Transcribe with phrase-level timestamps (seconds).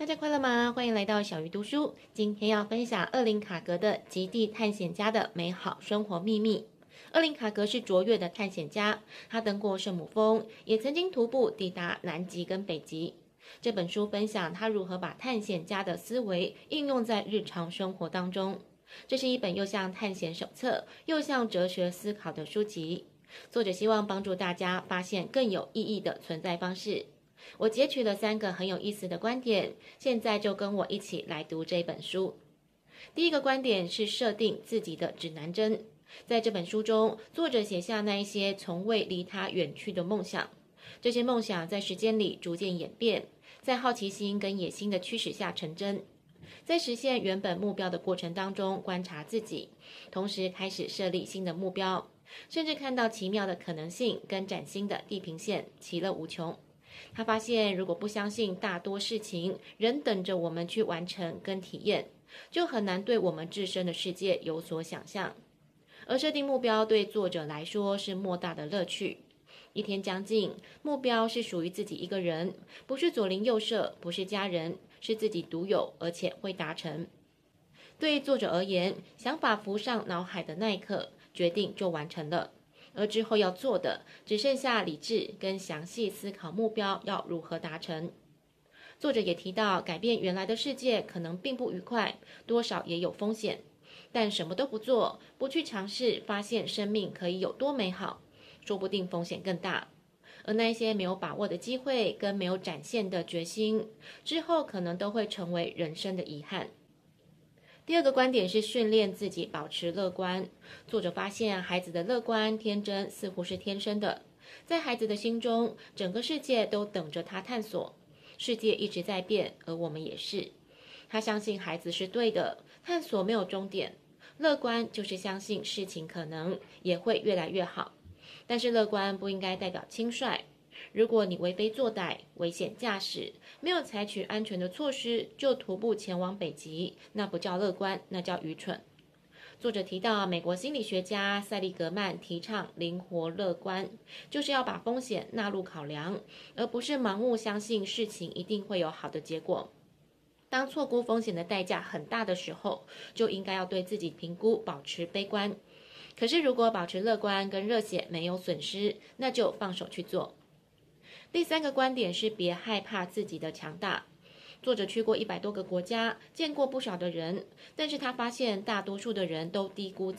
[0.00, 0.72] 大家快乐吗？
[0.74, 1.94] 欢迎来到小鱼读书。
[2.14, 6.60] 今天要分享厄林卡格的《极地探险家的美好生活秘密》。
[7.12, 13.12] 厄林卡格是卓越的探险家，他登过圣母峰，也曾经徒步抵达南极跟北极。
[13.60, 18.58] 这本书分享他如何把探险家的思维应用在日常生活当中。
[19.06, 23.04] 这是一本又像探险手册，又像哲学思考的书籍。
[23.50, 27.04] 作者希望帮助大家发现更有意义的存在方式。
[27.58, 32.38] 我截取了三个很有意思的观点，现在就跟我一起来读这本书。
[33.14, 35.84] 第一个观点是设定自己的指南针。
[36.26, 40.50] 在这本书中，作者写下那一些从未离他远去的梦想，
[41.00, 43.26] 这些梦想在时间里逐渐演变，
[43.62, 46.02] 在好奇心跟野心的驱使下成真。
[46.64, 49.70] 在实现原本目标的过程当中，观察自己，
[50.10, 52.10] 同时开始设立新的目标，
[52.48, 56.58] 甚至看到奇妙的可能性跟崭新的地平线，其乐无穷。
[57.14, 62.10] 他发现，如果不相信大多事情仍等着我们去完成跟体验，
[62.50, 65.34] 就很难对我们自身的世界有所想象。
[66.06, 69.18] 而设定目标对作者来说是莫大的乐趣。
[69.72, 72.52] 一天将近，目标是属于自己一个人，
[72.86, 77.06] 不是左邻右舍，不是家人，是自己独有，而且会达成。
[77.98, 82.50] 对作者而言，想法浮上脑海的那一刻，决定就完成了。
[83.00, 88.12] 而之后要做的，只剩下理智跟详细思考目标要如何达成。
[88.98, 93.62] 作者也提到，改变原来的世界可能并不愉快，多少也有风险。
[94.12, 98.20] 但什么都不做，不去尝试，发现生命可以有多美好，
[98.66, 99.88] 说不定风险更大。
[100.44, 103.88] 而那些没有把握的机会跟没有展现的决心，
[104.22, 106.68] 之后可能都会成为人生的遗憾。
[107.86, 110.48] 第二个观点是训练自己保持乐观。
[110.86, 114.22] 作者发现，孩子的乐观天真似乎是天生的，
[114.64, 117.96] 在孩子的心中，整个世界都等着他探索。
[118.38, 120.52] 世界一直在变，而我们也是。
[121.08, 123.96] 他相信孩子是对的，探索没有终点。
[124.38, 127.92] 乐观就是相信事情可能也会越来越好，
[128.46, 130.44] 但是乐观不应该代表轻率。
[130.92, 138.80] 如果你为非作歹、危险驾驶，没有采取安全的措施就徒步前往北极，那不叫乐观，那叫愚蠢。
[139.58, 143.90] 作者提到，美国心理学家塞利格曼提倡灵活乐观，
[144.30, 146.20] 就是要把风险纳入考量，
[146.56, 149.70] 而不是盲目相信事情一定会有好的结果。
[150.48, 155.54] 当错估风险的代价很大的时候，就应该要对自己评估保持悲观。
[156.18, 160.34] 可是如果保持乐观跟热血没有损失，那就放手去做。
[161.32, 164.06] 第三个观点是别害怕自己的强大。
[164.60, 167.46] 作者去过一百多个国家，见过不少的人，
[167.76, 170.08] 但是他发现大多数的人都低估